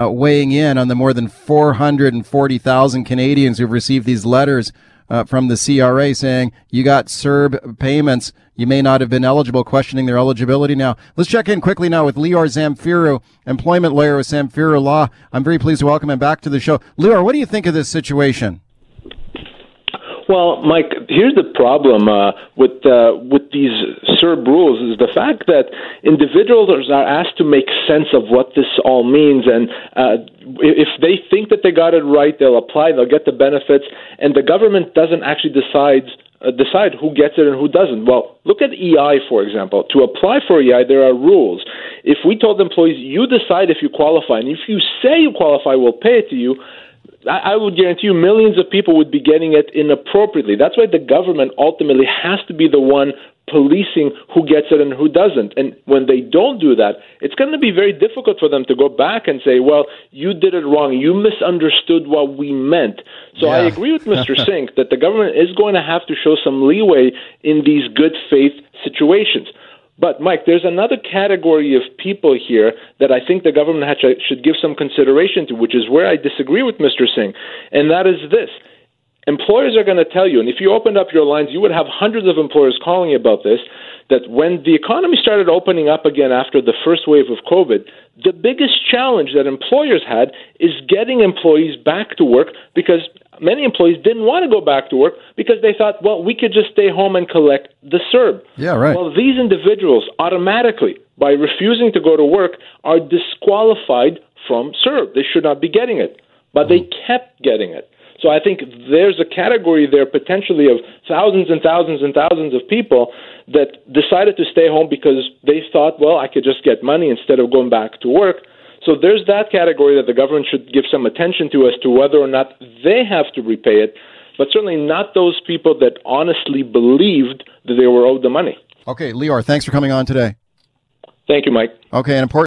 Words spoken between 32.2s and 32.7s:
they'll